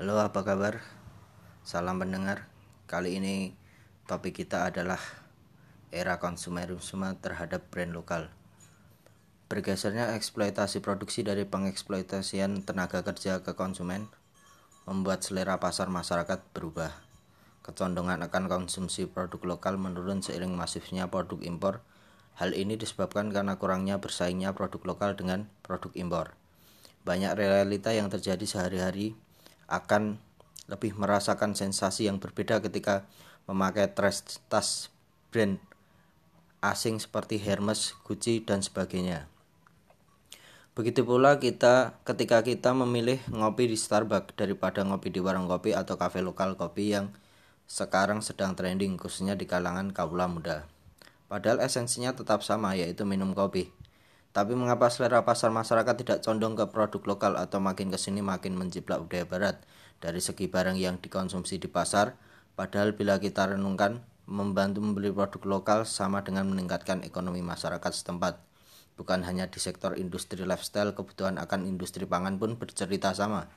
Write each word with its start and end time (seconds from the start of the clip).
Halo, 0.00 0.16
apa 0.16 0.40
kabar? 0.48 0.80
Salam 1.60 2.00
pendengar. 2.00 2.48
Kali 2.88 3.20
ini 3.20 3.52
topik 4.08 4.32
kita 4.32 4.72
adalah 4.72 4.96
era 5.92 6.16
konsumerisme 6.16 7.20
terhadap 7.20 7.68
brand 7.68 7.92
lokal. 7.92 8.32
Bergesernya 9.52 10.16
eksploitasi 10.16 10.80
produksi 10.80 11.20
dari 11.20 11.44
pengeksploitasian 11.44 12.64
tenaga 12.64 13.04
kerja 13.04 13.44
ke 13.44 13.52
konsumen 13.52 14.08
membuat 14.88 15.20
selera 15.20 15.60
pasar 15.60 15.92
masyarakat 15.92 16.48
berubah. 16.56 16.96
Kecondongan 17.60 18.24
akan 18.24 18.48
konsumsi 18.48 19.04
produk 19.04 19.44
lokal 19.44 19.76
menurun 19.76 20.24
seiring 20.24 20.56
masifnya 20.56 21.12
produk 21.12 21.44
impor. 21.44 21.84
Hal 22.40 22.56
ini 22.56 22.80
disebabkan 22.80 23.28
karena 23.36 23.60
kurangnya 23.60 24.00
bersaingnya 24.00 24.56
produk 24.56 24.80
lokal 24.80 25.12
dengan 25.12 25.52
produk 25.60 25.92
impor. 25.92 26.32
Banyak 27.04 27.36
realita 27.36 27.92
yang 27.92 28.08
terjadi 28.08 28.48
sehari-hari 28.48 29.12
akan 29.70 30.18
lebih 30.66 30.98
merasakan 30.98 31.54
sensasi 31.54 32.10
yang 32.10 32.18
berbeda 32.18 32.58
ketika 32.62 33.06
memakai 33.46 33.90
tas 33.90 34.90
brand 35.30 35.58
asing 36.60 37.00
seperti 37.00 37.40
Hermes, 37.40 37.96
Gucci, 38.04 38.44
dan 38.44 38.60
sebagainya. 38.60 39.26
Begitu 40.76 41.02
pula 41.02 41.42
kita 41.42 41.98
ketika 42.06 42.46
kita 42.46 42.70
memilih 42.76 43.18
ngopi 43.32 43.66
di 43.66 43.76
Starbucks 43.76 44.38
daripada 44.38 44.86
ngopi 44.86 45.10
di 45.10 45.18
warung 45.18 45.50
kopi 45.50 45.74
atau 45.74 45.98
kafe 45.98 46.22
lokal 46.22 46.54
kopi 46.54 46.94
yang 46.94 47.10
sekarang 47.66 48.22
sedang 48.22 48.54
trending 48.54 48.94
khususnya 48.94 49.34
di 49.34 49.50
kalangan 49.50 49.90
kaula 49.90 50.30
muda. 50.30 50.70
Padahal 51.26 51.62
esensinya 51.62 52.14
tetap 52.14 52.46
sama 52.46 52.78
yaitu 52.78 53.02
minum 53.02 53.34
kopi. 53.34 53.70
Tapi 54.30 54.54
mengapa 54.54 54.86
selera 54.86 55.26
pasar 55.26 55.50
masyarakat 55.50 55.94
tidak 55.98 56.18
condong 56.22 56.54
ke 56.54 56.62
produk 56.70 57.02
lokal 57.02 57.34
atau 57.34 57.58
makin 57.58 57.90
ke 57.90 57.98
sini 57.98 58.22
makin 58.22 58.54
menjiplak 58.54 59.02
budaya 59.02 59.26
barat 59.26 59.56
dari 59.98 60.22
segi 60.22 60.46
barang 60.46 60.78
yang 60.78 61.02
dikonsumsi 61.02 61.58
di 61.58 61.66
pasar? 61.66 62.14
Padahal 62.54 62.94
bila 62.94 63.18
kita 63.18 63.50
renungkan, 63.50 64.06
membantu 64.30 64.78
membeli 64.78 65.10
produk 65.10 65.42
lokal 65.58 65.80
sama 65.82 66.22
dengan 66.22 66.46
meningkatkan 66.46 67.02
ekonomi 67.02 67.42
masyarakat 67.42 67.90
setempat. 67.90 68.38
Bukan 68.94 69.26
hanya 69.26 69.50
di 69.50 69.58
sektor 69.58 69.98
industri 69.98 70.46
lifestyle, 70.46 70.94
kebutuhan 70.94 71.34
akan 71.42 71.66
industri 71.66 72.06
pangan 72.06 72.38
pun 72.38 72.54
bercerita 72.54 73.10
sama. 73.10 73.50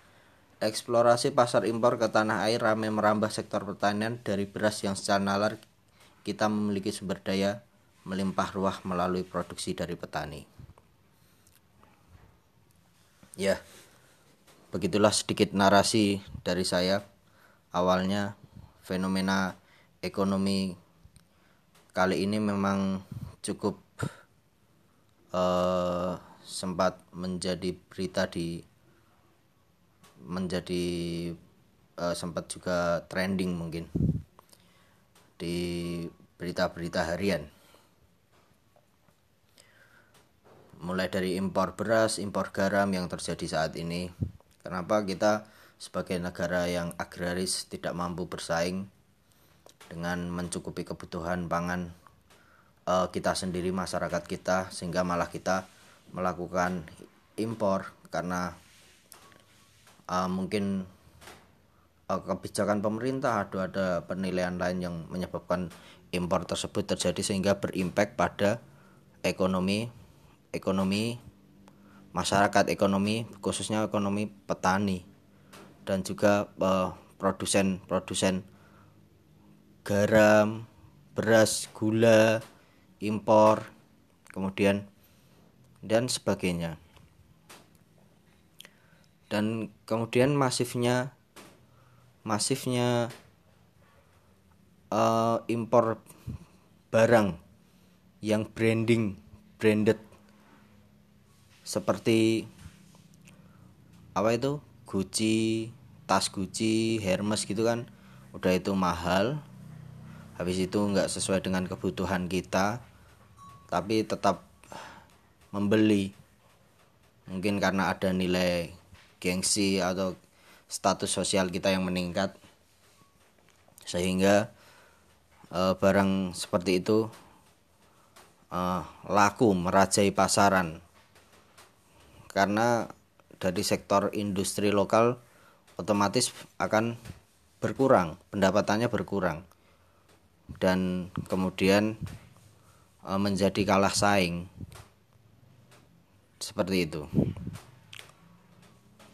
Eksplorasi 0.57 1.35
pasar 1.35 1.69
impor 1.69 2.01
ke 2.01 2.09
tanah 2.09 2.49
air 2.49 2.57
ramai 2.57 2.89
merambah 2.89 3.29
sektor 3.29 3.61
pertanian 3.61 4.17
dari 4.23 4.49
beras 4.49 4.81
yang 4.81 4.97
secara 4.97 5.21
nalar 5.21 5.53
kita 6.23 6.47
memiliki 6.47 6.89
sumber 6.89 7.19
daya 7.19 7.61
melimpah 8.07 8.49
ruah 8.55 8.79
melalui 8.87 9.27
produksi 9.27 9.75
dari 9.75 9.99
petani. 9.99 10.52
Ya, 13.33 13.57
begitulah 14.69 15.09
sedikit 15.09 15.57
narasi 15.57 16.21
dari 16.45 16.61
saya. 16.61 17.01
Awalnya 17.73 18.37
fenomena 18.85 19.57
ekonomi 20.05 20.77
kali 21.97 22.21
ini 22.21 22.37
memang 22.37 23.01
cukup 23.41 23.81
uh, 25.33 26.21
sempat 26.45 27.01
menjadi 27.09 27.73
berita 27.89 28.29
di 28.29 28.61
menjadi 30.21 30.85
uh, 31.97 32.13
sempat 32.13 32.53
juga 32.53 33.01
trending 33.09 33.49
mungkin 33.49 33.89
di 35.41 35.57
berita-berita 36.37 37.17
harian. 37.17 37.52
Mulai 40.83 41.07
dari 41.07 41.39
impor 41.39 41.79
beras, 41.79 42.19
impor 42.19 42.51
garam 42.51 42.91
yang 42.91 43.07
terjadi 43.07 43.47
saat 43.47 43.73
ini. 43.79 44.11
Kenapa 44.59 45.07
kita 45.07 45.47
sebagai 45.79 46.19
negara 46.19 46.67
yang 46.67 46.91
agraris 46.99 47.67
tidak 47.71 47.95
mampu 47.95 48.27
bersaing 48.27 48.91
dengan 49.87 50.27
mencukupi 50.27 50.83
kebutuhan 50.83 51.47
pangan 51.47 51.91
uh, 52.87 53.07
kita 53.11 53.35
sendiri 53.35 53.71
masyarakat 53.71 54.23
kita 54.23 54.71
sehingga 54.71 55.03
malah 55.03 55.27
kita 55.27 55.67
melakukan 56.15 56.87
impor 57.39 57.91
karena 58.11 58.55
uh, 60.07 60.29
mungkin 60.31 60.87
uh, 62.07 62.21
kebijakan 62.21 62.79
pemerintah 62.79 63.47
ada 63.47 63.67
ada 63.67 63.87
penilaian 64.07 64.55
lain 64.55 64.79
yang 64.79 64.95
menyebabkan 65.11 65.67
impor 66.13 66.45
tersebut 66.45 66.95
terjadi 66.95 67.21
sehingga 67.25 67.57
berimpact 67.57 68.15
pada 68.15 68.61
ekonomi 69.25 70.02
ekonomi 70.53 71.17
masyarakat 72.13 72.69
ekonomi 72.69 73.25
khususnya 73.41 73.83
ekonomi 73.83 74.29
petani 74.29 75.01
dan 75.83 76.05
juga 76.05 76.53
uh, 76.61 76.93
produsen-produsen 77.17 78.45
garam, 79.83 80.63
beras, 81.11 81.67
gula, 81.75 82.39
impor, 83.03 83.67
kemudian 84.31 84.87
dan 85.83 86.07
sebagainya. 86.07 86.79
Dan 89.27 89.73
kemudian 89.83 90.37
masifnya 90.37 91.17
masifnya 92.23 93.11
uh, 94.87 95.43
impor 95.51 95.99
barang 96.93 97.35
yang 98.23 98.47
branding 98.47 99.19
branded 99.59 99.99
seperti 101.63 102.45
apa 104.13 104.35
itu? 104.35 104.59
Gucci 104.83 105.71
tas 106.05 106.29
Gucci 106.29 107.01
Hermes 107.01 107.47
gitu 107.47 107.65
kan. 107.65 107.89
Udah 108.35 108.53
itu 108.53 108.75
mahal. 108.77 109.41
Habis 110.37 110.69
itu 110.69 110.77
nggak 110.77 111.09
sesuai 111.09 111.41
dengan 111.41 111.65
kebutuhan 111.65 112.29
kita 112.29 112.83
tapi 113.71 114.05
tetap 114.05 114.45
membeli. 115.49 116.13
Mungkin 117.25 117.57
karena 117.57 117.95
ada 117.95 118.11
nilai 118.11 118.69
gengsi 119.23 119.79
atau 119.79 120.13
status 120.67 121.09
sosial 121.09 121.49
kita 121.49 121.71
yang 121.71 121.87
meningkat. 121.87 122.35
Sehingga 123.87 124.51
e, 125.49 125.73
barang 125.79 126.37
seperti 126.37 126.83
itu 126.83 127.07
e, 128.51 128.61
laku 129.07 129.55
merajai 129.55 130.11
pasaran 130.11 130.83
karena 132.33 132.89
dari 133.37 133.61
sektor 133.61 134.09
industri 134.17 134.73
lokal 134.73 135.21
otomatis 135.77 136.33
akan 136.57 136.97
berkurang, 137.61 138.17
pendapatannya 138.33 138.89
berkurang. 138.89 139.45
Dan 140.57 141.09
kemudian 141.29 141.95
e, 143.05 143.11
menjadi 143.15 143.61
kalah 143.63 143.93
saing. 143.93 144.49
Seperti 146.41 146.89
itu. 146.89 147.07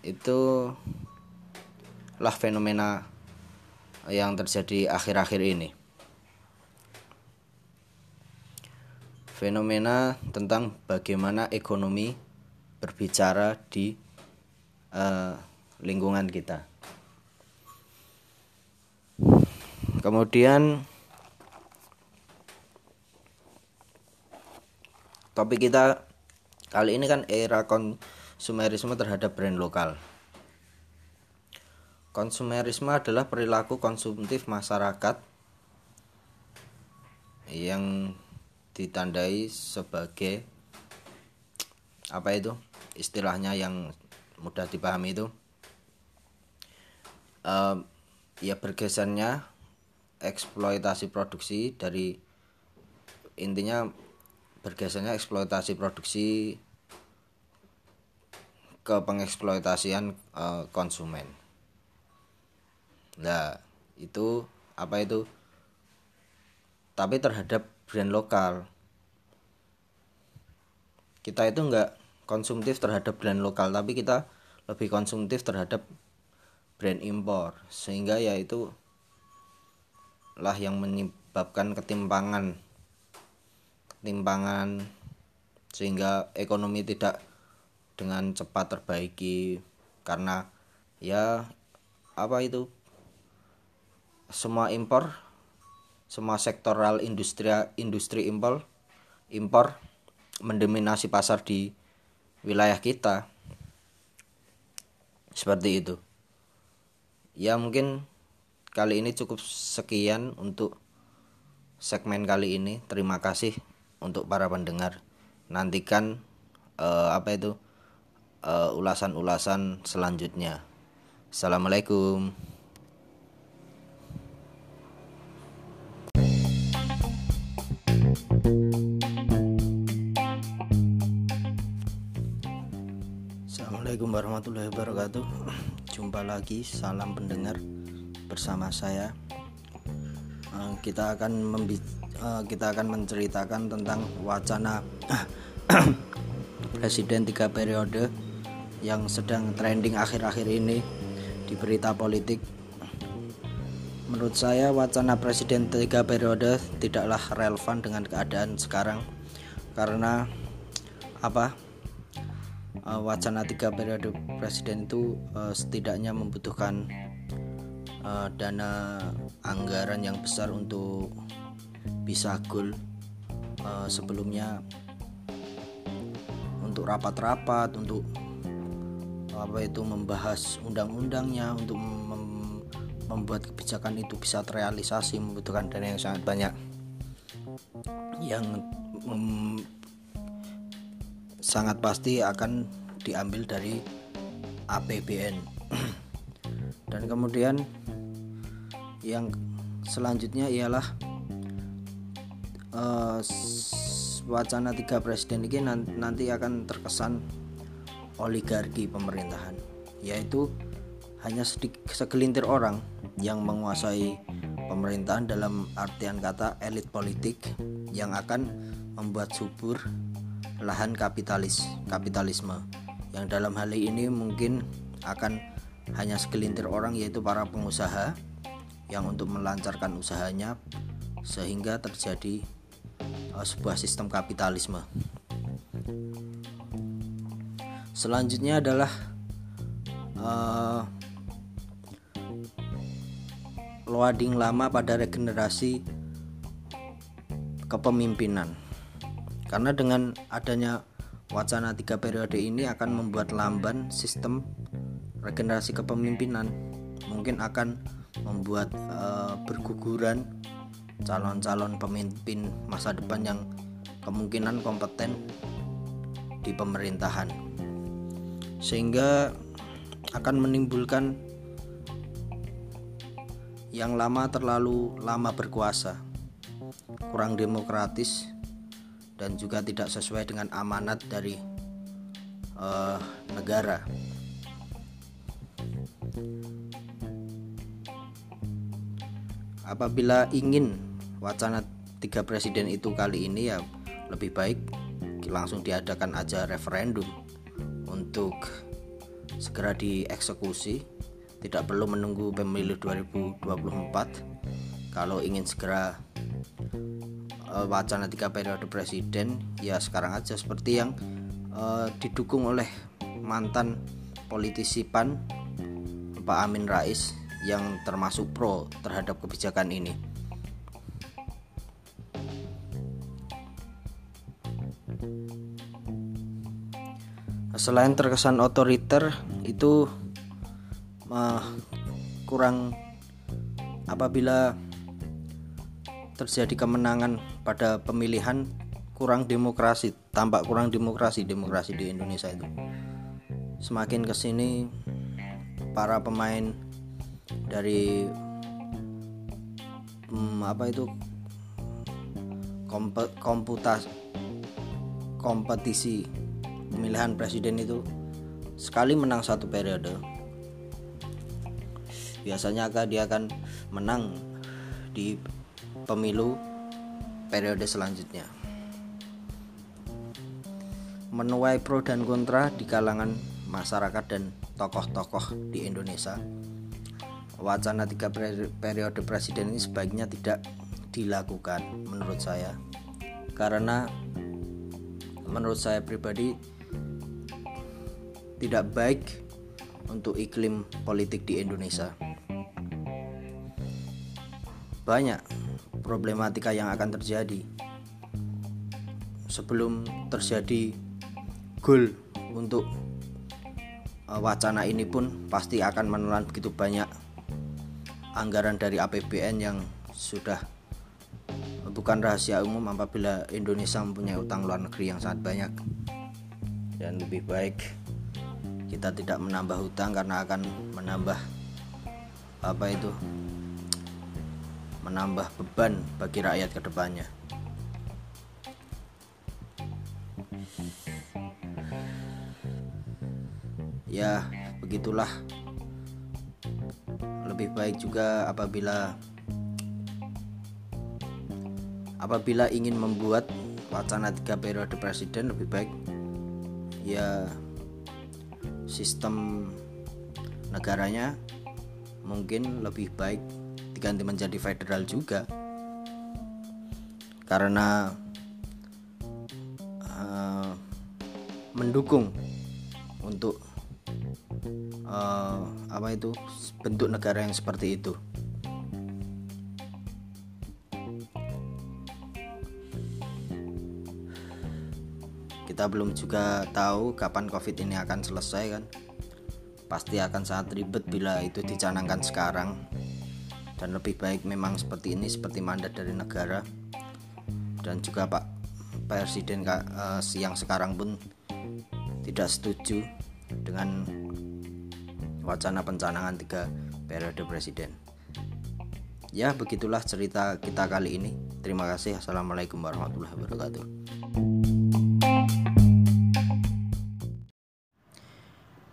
Itu 0.02 0.72
lah 2.18 2.34
fenomena 2.34 3.06
yang 4.10 4.34
terjadi 4.34 4.90
akhir-akhir 4.90 5.42
ini. 5.44 5.70
Fenomena 9.38 10.20
tentang 10.36 10.76
bagaimana 10.90 11.48
ekonomi 11.54 12.29
berbicara 12.80 13.60
di 13.68 13.96
uh, 14.96 15.36
lingkungan 15.84 16.28
kita. 16.32 16.64
Kemudian 20.00 20.80
topik 25.36 25.68
kita 25.68 26.08
kali 26.72 26.96
ini 26.96 27.12
kan 27.12 27.28
era 27.28 27.68
konsumerisme 27.68 28.96
terhadap 28.96 29.36
brand 29.36 29.60
lokal. 29.60 30.00
Konsumerisme 32.16 32.96
adalah 32.96 33.28
perilaku 33.28 33.80
konsumtif 33.84 34.48
masyarakat 34.48 35.20
yang 37.52 38.16
ditandai 38.72 39.52
sebagai 39.52 40.48
apa 42.10 42.30
itu 42.34 42.56
istilahnya 43.00 43.56
yang 43.56 43.96
mudah 44.44 44.68
dipahami 44.68 45.16
itu 45.16 45.32
uh, 47.48 47.80
ya 48.44 48.60
bergesernya 48.60 49.48
eksploitasi 50.20 51.08
produksi 51.08 51.72
dari 51.80 52.20
intinya 53.40 53.88
bergesernya 54.60 55.16
eksploitasi 55.16 55.80
produksi 55.80 56.60
ke 58.84 58.96
pengeksploitasian 59.06 60.18
uh, 60.36 60.68
konsumen. 60.76 61.28
Nah, 63.20 63.60
itu 64.00 64.48
apa 64.74 65.04
itu? 65.04 65.28
Tapi 66.96 67.22
terhadap 67.22 67.68
brand 67.88 68.12
lokal. 68.12 68.54
Kita 71.22 71.48
itu 71.48 71.60
enggak 71.64 71.99
konsumtif 72.30 72.78
terhadap 72.78 73.18
brand 73.18 73.42
lokal 73.42 73.74
tapi 73.74 73.98
kita 73.98 74.30
lebih 74.70 74.94
konsumtif 74.94 75.42
terhadap 75.42 75.82
brand 76.78 77.02
impor. 77.02 77.58
Sehingga 77.74 78.22
ya 78.22 78.38
itu 78.38 78.70
lah 80.38 80.54
yang 80.54 80.78
menyebabkan 80.78 81.74
ketimpangan. 81.74 82.54
Ketimpangan 83.98 84.86
sehingga 85.74 86.30
ekonomi 86.38 86.86
tidak 86.86 87.18
dengan 87.98 88.38
cepat 88.38 88.78
terbaiki 88.78 89.58
karena 90.06 90.46
ya 91.02 91.50
apa 92.14 92.38
itu? 92.46 92.70
Semua 94.30 94.70
impor 94.70 95.18
semua 96.10 96.42
sektoral 96.42 97.06
industri 97.06 97.54
industri 97.78 98.26
impor 98.26 98.66
impor 99.30 99.78
mendominasi 100.42 101.06
pasar 101.06 101.46
di 101.46 101.70
wilayah 102.44 102.80
kita. 102.80 103.28
Seperti 105.36 105.80
itu. 105.80 105.96
Ya 107.40 107.56
mungkin 107.56 108.04
kali 108.76 109.00
ini 109.00 109.16
cukup 109.16 109.40
sekian 109.40 110.36
untuk 110.36 110.76
segmen 111.80 112.28
kali 112.28 112.60
ini. 112.60 112.84
Terima 112.92 113.24
kasih 113.24 113.56
untuk 114.04 114.28
para 114.28 114.52
pendengar. 114.52 115.00
Nantikan 115.48 116.20
uh, 116.76 117.16
apa 117.16 117.36
itu 117.36 117.56
uh, 118.44 118.76
ulasan-ulasan 118.76 119.84
selanjutnya. 119.88 120.64
Assalamualaikum 121.32 122.34
Assalamualaikum 133.90 134.22
warahmatullahi 134.22 134.70
wabarakatuh. 134.70 135.26
Jumpa 135.98 136.22
lagi 136.22 136.62
salam 136.62 137.18
pendengar 137.18 137.58
bersama 138.30 138.70
saya. 138.70 139.18
Uh, 140.54 140.78
Kita 140.78 141.18
akan 141.18 141.58
uh, 142.22 142.46
kita 142.46 142.70
akan 142.70 142.86
menceritakan 142.86 143.66
tentang 143.66 144.06
wacana 144.22 144.86
Presiden 146.78 147.26
tiga 147.26 147.50
periode 147.50 148.14
yang 148.86 149.10
sedang 149.10 149.58
trending 149.58 149.98
akhir-akhir 149.98 150.46
ini 150.46 150.86
di 151.50 151.58
berita 151.58 151.90
politik. 151.90 152.46
Menurut 154.06 154.38
saya 154.38 154.70
wacana 154.70 155.18
presiden 155.18 155.66
tiga 155.66 156.06
periode 156.06 156.62
tidaklah 156.78 157.34
relevan 157.34 157.82
dengan 157.82 158.06
keadaan 158.06 158.54
sekarang. 158.54 159.02
Karena 159.74 160.30
apa 161.26 161.69
uh, 162.90 163.00
wacana 163.00 163.46
tiga 163.46 163.70
periode 163.70 164.10
presiden 164.42 164.90
itu 164.90 165.14
uh, 165.38 165.54
setidaknya 165.54 166.10
membutuhkan 166.10 166.90
uh, 168.02 168.28
dana 168.34 168.98
anggaran 169.46 170.02
yang 170.02 170.18
besar 170.18 170.50
untuk 170.50 171.14
bisa 172.02 172.42
goal 172.50 172.74
uh, 173.62 173.86
sebelumnya 173.86 174.66
untuk 176.66 176.90
rapat-rapat 176.90 177.78
untuk 177.78 178.02
apa 179.40 179.64
itu 179.64 179.80
membahas 179.86 180.60
undang-undangnya 180.68 181.56
untuk 181.56 181.80
mem 181.80 182.26
membuat 183.10 183.42
kebijakan 183.42 183.98
itu 183.98 184.14
bisa 184.22 184.46
terrealisasi 184.46 185.18
membutuhkan 185.18 185.66
dana 185.66 185.98
yang 185.98 185.98
sangat 185.98 186.22
banyak. 186.22 186.54
Yang 188.22 188.62
sangat 191.50 191.82
pasti 191.82 192.22
akan 192.22 192.62
diambil 193.02 193.42
dari 193.42 193.82
APBN 194.70 195.34
dan 196.94 197.02
kemudian 197.10 197.66
yang 199.02 199.34
selanjutnya 199.82 200.46
ialah 200.46 200.86
uh, 202.78 203.18
wacana 204.30 204.78
tiga 204.78 205.02
presiden 205.02 205.42
ini 205.50 205.58
nanti 205.98 206.30
akan 206.30 206.70
terkesan 206.70 207.18
oligarki 208.22 208.86
pemerintahan 208.86 209.58
yaitu 210.06 210.54
hanya 211.26 211.42
sedikit 211.42 211.82
segelintir 211.90 212.46
orang 212.46 212.78
yang 213.18 213.42
menguasai 213.42 214.22
pemerintahan 214.70 215.26
dalam 215.26 215.66
artian 215.74 216.22
kata 216.22 216.62
elit 216.62 216.86
politik 216.94 217.42
yang 217.90 218.14
akan 218.14 218.46
membuat 218.94 219.34
subur 219.34 219.82
lahan 220.60 220.92
kapitalis 220.92 221.64
kapitalisme 221.88 222.60
yang 223.16 223.26
dalam 223.26 223.56
hal 223.58 223.72
ini 223.74 224.12
mungkin 224.12 224.62
akan 225.08 225.40
hanya 225.98 226.20
segelintir 226.20 226.70
orang 226.70 226.94
yaitu 226.94 227.24
para 227.24 227.48
pengusaha 227.48 228.14
yang 228.90 229.06
untuk 229.10 229.30
melancarkan 229.30 229.98
usahanya 229.98 230.58
sehingga 231.26 231.82
terjadi 231.82 232.42
uh, 233.34 233.46
sebuah 233.46 233.78
sistem 233.78 234.10
kapitalisme. 234.10 234.82
Selanjutnya 237.94 238.64
adalah 238.64 238.92
uh, 240.18 240.82
loading 243.90 244.38
lama 244.38 244.72
pada 244.72 244.96
regenerasi 244.96 245.84
kepemimpinan 247.68 248.69
karena 249.50 249.74
dengan 249.74 250.14
adanya 250.30 250.86
wacana 251.34 251.74
tiga 251.74 251.98
periode 251.98 252.38
ini 252.38 252.70
akan 252.70 252.90
membuat 252.94 253.34
lamban 253.34 253.90
sistem 253.90 254.46
regenerasi 255.26 255.74
kepemimpinan. 255.74 256.50
Mungkin 257.10 257.42
akan 257.42 257.82
membuat 258.22 258.70
uh, 258.94 259.34
berguguran 259.50 260.26
calon-calon 261.02 261.82
pemimpin 261.82 262.54
masa 262.70 262.94
depan 262.94 263.26
yang 263.26 263.40
kemungkinan 264.06 264.62
kompeten 264.62 265.18
di 266.46 266.54
pemerintahan. 266.54 267.30
Sehingga 268.62 269.34
akan 270.14 270.36
menimbulkan 270.38 271.18
yang 273.70 273.98
lama 273.98 274.30
terlalu 274.30 274.98
lama 275.02 275.30
berkuasa 275.34 276.02
kurang 277.14 277.38
demokratis 277.38 278.39
dan 279.20 279.36
juga 279.36 279.60
tidak 279.60 279.92
sesuai 279.92 280.32
dengan 280.32 280.48
amanat 280.56 281.04
dari 281.12 281.36
uh, 282.56 282.96
negara. 283.36 283.84
Apabila 289.68 290.26
ingin 290.34 290.80
wacana 291.22 291.62
tiga 292.00 292.24
presiden 292.24 292.72
itu 292.72 292.96
kali 292.96 293.28
ini 293.28 293.52
ya 293.54 293.60
lebih 294.10 294.34
baik 294.34 294.58
langsung 295.30 295.62
diadakan 295.62 296.18
aja 296.18 296.50
referendum 296.50 297.06
untuk 297.86 298.34
segera 299.38 299.78
dieksekusi 299.78 300.82
tidak 301.40 301.70
perlu 301.70 301.86
menunggu 301.86 302.34
pemilu 302.34 302.82
2024 302.82 304.90
kalau 304.90 305.22
ingin 305.22 305.46
segera 305.46 306.02
uh, 307.50 307.66
wacana 307.66 308.06
tiga 308.06 308.30
periode 308.30 308.66
presiden 308.70 309.42
ya 309.60 309.82
sekarang 309.82 310.14
aja 310.14 310.38
seperti 310.38 310.80
yang 310.80 310.94
uh, 311.54 311.90
didukung 311.98 312.46
oleh 312.50 312.70
mantan 313.20 313.82
politisi 314.30 314.86
PAN 314.86 315.18
Pak 316.22 316.40
Amin 316.46 316.70
Rais 316.70 317.18
yang 317.42 317.82
termasuk 317.88 318.30
pro 318.36 318.70
terhadap 318.86 319.18
kebijakan 319.24 319.74
ini. 319.74 319.94
Selain 327.60 327.92
terkesan 327.92 328.40
otoriter 328.40 329.12
itu 329.44 329.84
uh, 331.12 331.44
kurang 332.24 332.72
apabila 333.84 334.56
terjadi 336.16 336.56
kemenangan 336.56 337.20
pada 337.44 337.80
pemilihan 337.80 338.46
kurang 338.96 339.26
demokrasi 339.26 339.96
tampak 340.12 340.44
kurang 340.44 340.68
demokrasi 340.68 341.24
demokrasi 341.24 341.72
di 341.76 341.88
Indonesia 341.88 342.28
itu. 342.28 342.44
Semakin 343.60 344.04
ke 344.04 344.16
sini 344.16 344.68
para 345.72 346.04
pemain 346.04 346.52
dari 347.48 348.08
hmm, 350.10 350.44
apa 350.44 350.68
itu 350.68 350.90
kompe, 352.68 353.08
komputas 353.22 353.88
kompetisi 355.20 356.08
pemilihan 356.72 357.16
presiden 357.16 357.60
itu 357.60 357.84
sekali 358.60 358.96
menang 358.96 359.24
satu 359.24 359.48
periode 359.48 359.92
biasanya 362.24 362.68
dia 362.86 363.08
akan 363.08 363.32
menang 363.72 364.16
di 364.92 365.16
pemilu 365.88 366.36
periode 367.30 367.64
selanjutnya. 367.70 368.26
Menuai 371.10 371.62
pro 371.62 371.82
dan 371.82 372.06
kontra 372.06 372.50
di 372.54 372.66
kalangan 372.68 373.14
masyarakat 373.50 374.04
dan 374.10 374.30
tokoh-tokoh 374.58 375.34
di 375.50 375.66
Indonesia 375.66 376.20
wacana 377.40 377.88
tiga 377.88 378.12
periode 378.60 379.00
presiden 379.08 379.56
ini 379.56 379.60
sebaiknya 379.64 380.06
tidak 380.12 380.44
dilakukan 380.92 381.88
menurut 381.88 382.20
saya 382.20 382.60
karena 383.32 383.88
menurut 385.24 385.56
saya 385.56 385.80
pribadi 385.80 386.36
tidak 388.44 388.68
baik 388.76 389.02
untuk 389.88 390.16
iklim 390.20 390.64
politik 390.84 391.24
di 391.28 391.44
Indonesia. 391.44 391.92
Banyak 394.84 395.22
problematika 395.90 396.54
yang 396.54 396.70
akan 396.70 396.94
terjadi. 397.02 397.42
Sebelum 399.26 399.82
terjadi 400.14 400.78
goal 401.66 401.90
untuk 402.38 402.70
e, 404.06 404.14
wacana 404.14 404.70
ini 404.70 404.86
pun 404.86 405.26
pasti 405.34 405.66
akan 405.66 405.90
menelan 405.90 406.30
begitu 406.30 406.54
banyak 406.54 406.86
anggaran 408.14 408.62
dari 408.62 408.78
APBN 408.78 409.36
yang 409.42 409.58
sudah 409.90 410.38
bukan 411.74 412.06
rahasia 412.06 412.46
umum 412.46 412.70
apabila 412.70 413.26
Indonesia 413.34 413.82
mempunyai 413.82 414.22
utang 414.22 414.46
luar 414.46 414.62
negeri 414.62 414.94
yang 414.94 415.02
sangat 415.02 415.26
banyak. 415.26 415.52
Dan 416.78 417.02
lebih 417.02 417.26
baik 417.26 417.58
kita 418.70 418.94
tidak 418.94 419.18
menambah 419.18 419.58
hutang 419.58 419.92
karena 419.98 420.22
akan 420.22 420.46
menambah 420.78 421.18
apa 422.40 422.66
itu 422.72 422.88
menambah 424.84 425.28
beban 425.36 425.80
bagi 426.00 426.20
rakyat 426.24 426.50
ke 426.56 426.62
depannya. 426.64 427.08
Ya 433.90 434.24
begitulah. 434.64 435.10
Lebih 437.28 437.52
baik 437.56 437.82
juga 437.82 438.28
apabila 438.28 438.96
apabila 442.00 442.48
ingin 442.50 442.80
membuat 442.80 443.28
wacana 443.70 444.10
tiga 444.16 444.40
periode 444.40 444.74
presiden 444.80 445.30
lebih 445.30 445.46
baik 445.46 445.70
ya 446.82 447.28
sistem 448.66 449.46
negaranya 450.50 451.14
mungkin 452.02 452.66
lebih 452.66 452.90
baik 452.98 453.22
diganti 453.80 454.04
menjadi 454.04 454.36
federal 454.36 454.84
juga. 454.84 455.24
Karena 457.24 457.88
uh, 459.88 460.52
mendukung 461.56 462.12
untuk 463.00 463.40
uh, 464.84 465.48
apa 465.72 465.96
itu 465.96 466.12
bentuk 466.60 466.92
negara 466.92 467.24
yang 467.24 467.32
seperti 467.32 467.80
itu. 467.80 467.96
Kita 475.48 475.72
belum 475.72 475.96
juga 475.96 476.44
tahu 476.52 477.00
kapan 477.00 477.32
covid 477.32 477.56
ini 477.64 477.80
akan 477.80 478.04
selesai 478.04 478.46
kan. 478.60 478.64
Pasti 479.72 480.04
akan 480.04 480.28
sangat 480.28 480.60
ribet 480.60 480.84
bila 480.84 481.24
itu 481.24 481.40
dicanangkan 481.40 482.04
sekarang 482.04 482.58
dan 483.60 483.76
lebih 483.76 484.00
baik 484.00 484.24
memang 484.24 484.56
seperti 484.56 484.96
ini 484.96 485.12
seperti 485.12 485.44
mandat 485.44 485.76
dari 485.76 485.92
negara. 485.92 486.40
Dan 487.60 487.84
juga 487.84 488.08
Pak 488.08 488.24
Presiden 488.88 489.44
uh, 489.44 490.00
yang 490.16 490.34
sekarang 490.34 490.80
pun 490.80 490.96
tidak 492.08 492.32
setuju 492.32 492.82
dengan 493.44 493.84
wacana 495.22 495.62
pencanangan 495.62 496.16
tiga 496.18 496.48
periode 496.88 497.22
presiden. 497.28 497.70
Ya 499.14 499.36
begitulah 499.36 499.84
cerita 499.84 500.40
kita 500.40 500.66
kali 500.66 500.98
ini. 500.98 501.12
Terima 501.44 501.68
kasih. 501.70 502.00
Assalamualaikum 502.00 502.58
warahmatullahi 502.64 503.14
wabarakatuh. 503.14 503.64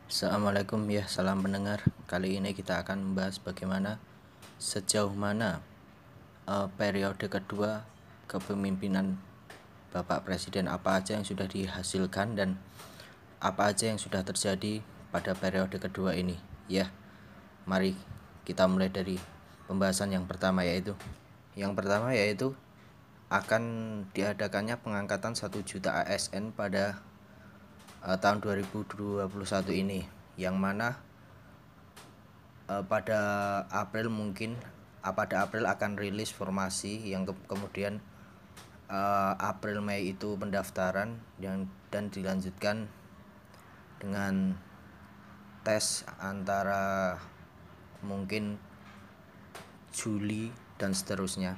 Assalamualaikum. 0.09 0.81
Ya 0.89 1.05
salam 1.11 1.45
pendengar. 1.45 1.85
Kali 2.09 2.41
ini 2.41 2.57
kita 2.57 2.81
akan 2.81 3.13
membahas 3.13 3.37
bagaimana 3.37 4.01
Sejauh 4.57 5.13
mana 5.13 5.61
uh, 6.49 6.73
Periode 6.81 7.29
kedua 7.29 7.85
Kepemimpinan 8.25 9.21
Bapak 9.93 10.25
Presiden 10.25 10.65
Apa 10.73 11.05
aja 11.05 11.13
yang 11.21 11.29
sudah 11.29 11.45
dihasilkan 11.45 12.33
Dan 12.33 12.57
apa 13.37 13.69
aja 13.69 13.93
yang 13.93 14.01
sudah 14.01 14.25
terjadi 14.25 14.81
Pada 15.13 15.37
periode 15.37 15.77
kedua 15.77 16.17
ini? 16.17 16.41
Ya 16.73 16.89
Mari 17.69 17.93
kita 18.49 18.65
mulai 18.65 18.89
dari 18.89 19.21
Pembahasan 19.69 20.17
yang 20.17 20.25
pertama 20.25 20.65
yaitu 20.65 20.97
Yang 21.53 21.77
pertama 21.77 22.17
yaitu 22.17 22.57
Akan 23.29 23.63
diadakannya 24.17 24.81
pengangkatan 24.81 25.37
1 25.37 25.53
juta 25.69 26.01
ASN 26.01 26.57
pada 26.57 27.05
uh, 28.07 28.17
tahun 28.17 28.41
2021 28.41 29.29
ini 29.75 30.07
yang 30.37 30.57
mana 30.61 31.01
uh, 32.71 32.85
pada 32.87 33.21
April 33.71 34.11
mungkin 34.11 34.59
uh, 35.03 35.15
pada 35.15 35.47
April 35.47 35.67
akan 35.67 35.99
rilis 35.99 36.35
formasi 36.35 37.03
yang 37.07 37.27
ke 37.27 37.35
kemudian 37.47 38.03
uh, 38.91 39.35
April 39.39 39.83
Mei 39.83 40.11
itu 40.11 40.35
pendaftaran 40.39 41.19
yang 41.39 41.71
dan 41.91 42.11
dilanjutkan 42.11 42.91
dengan 44.03 44.59
tes 45.67 46.07
antara 46.21 47.17
mungkin 48.05 48.61
Juli 49.97 50.53
dan 50.77 50.93
seterusnya. 50.93 51.57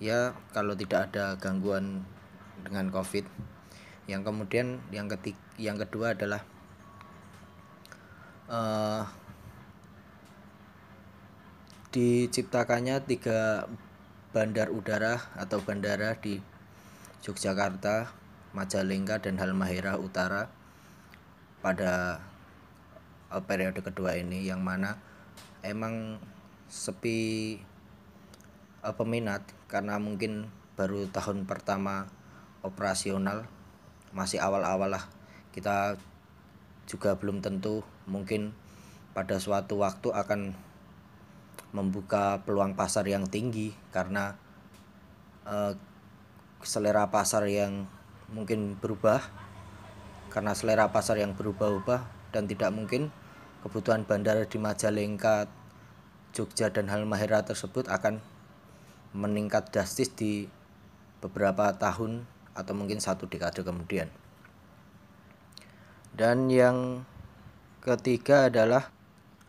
Ya 0.00 0.32
kalau 0.56 0.72
tidak 0.72 1.12
ada 1.12 1.36
gangguan 1.36 2.04
dengan 2.64 2.88
COVID. 2.88 3.28
Yang 4.06 4.22
kemudian 4.22 4.66
yang 4.94 5.10
ketik 5.10 5.36
yang 5.58 5.76
kedua 5.76 6.14
adalah 6.14 6.42
uh, 8.48 9.04
diciptakannya 11.96 13.08
tiga 13.08 13.64
bandar 14.36 14.68
udara 14.68 15.32
atau 15.32 15.64
bandara 15.64 16.12
di 16.20 16.36
Yogyakarta, 17.24 18.12
Majalengka 18.52 19.24
dan 19.24 19.40
Halmahera 19.40 19.96
Utara 19.96 20.52
pada 21.64 22.20
uh, 23.32 23.40
periode 23.48 23.80
kedua 23.80 24.12
ini 24.12 24.44
yang 24.44 24.60
mana 24.60 25.00
emang 25.64 26.20
sepi 26.68 27.56
uh, 28.84 28.92
peminat 28.92 29.40
karena 29.64 29.96
mungkin 29.96 30.52
baru 30.76 31.08
tahun 31.08 31.48
pertama 31.48 32.12
operasional 32.60 33.48
masih 34.12 34.36
awal-awal 34.44 34.92
lah. 35.00 35.08
Kita 35.56 35.96
juga 36.84 37.16
belum 37.16 37.40
tentu 37.40 37.80
mungkin 38.04 38.52
pada 39.16 39.40
suatu 39.40 39.80
waktu 39.80 40.12
akan 40.12 40.65
membuka 41.74 42.42
peluang 42.46 42.78
pasar 42.78 43.06
yang 43.06 43.26
tinggi 43.26 43.74
karena 43.90 44.38
uh, 45.46 45.74
selera 46.62 47.10
pasar 47.10 47.46
yang 47.46 47.86
mungkin 48.30 48.74
berubah 48.78 49.22
karena 50.30 50.52
selera 50.52 50.90
pasar 50.90 51.22
yang 51.22 51.32
berubah-ubah 51.32 52.32
dan 52.34 52.44
tidak 52.50 52.74
mungkin 52.74 53.08
kebutuhan 53.64 54.04
bandara 54.04 54.44
di 54.44 54.58
Majalengka, 54.60 55.48
Jogja 56.36 56.68
dan 56.68 56.92
Halmahera 56.92 57.42
tersebut 57.46 57.88
akan 57.88 58.20
meningkat 59.16 59.72
drastis 59.72 60.12
di 60.12 60.44
beberapa 61.24 61.72
tahun 61.72 62.28
atau 62.52 62.72
mungkin 62.76 63.00
satu 63.00 63.24
dekade 63.24 63.64
kemudian. 63.64 64.12
Dan 66.12 66.48
yang 66.52 67.04
ketiga 67.80 68.48
adalah 68.48 68.92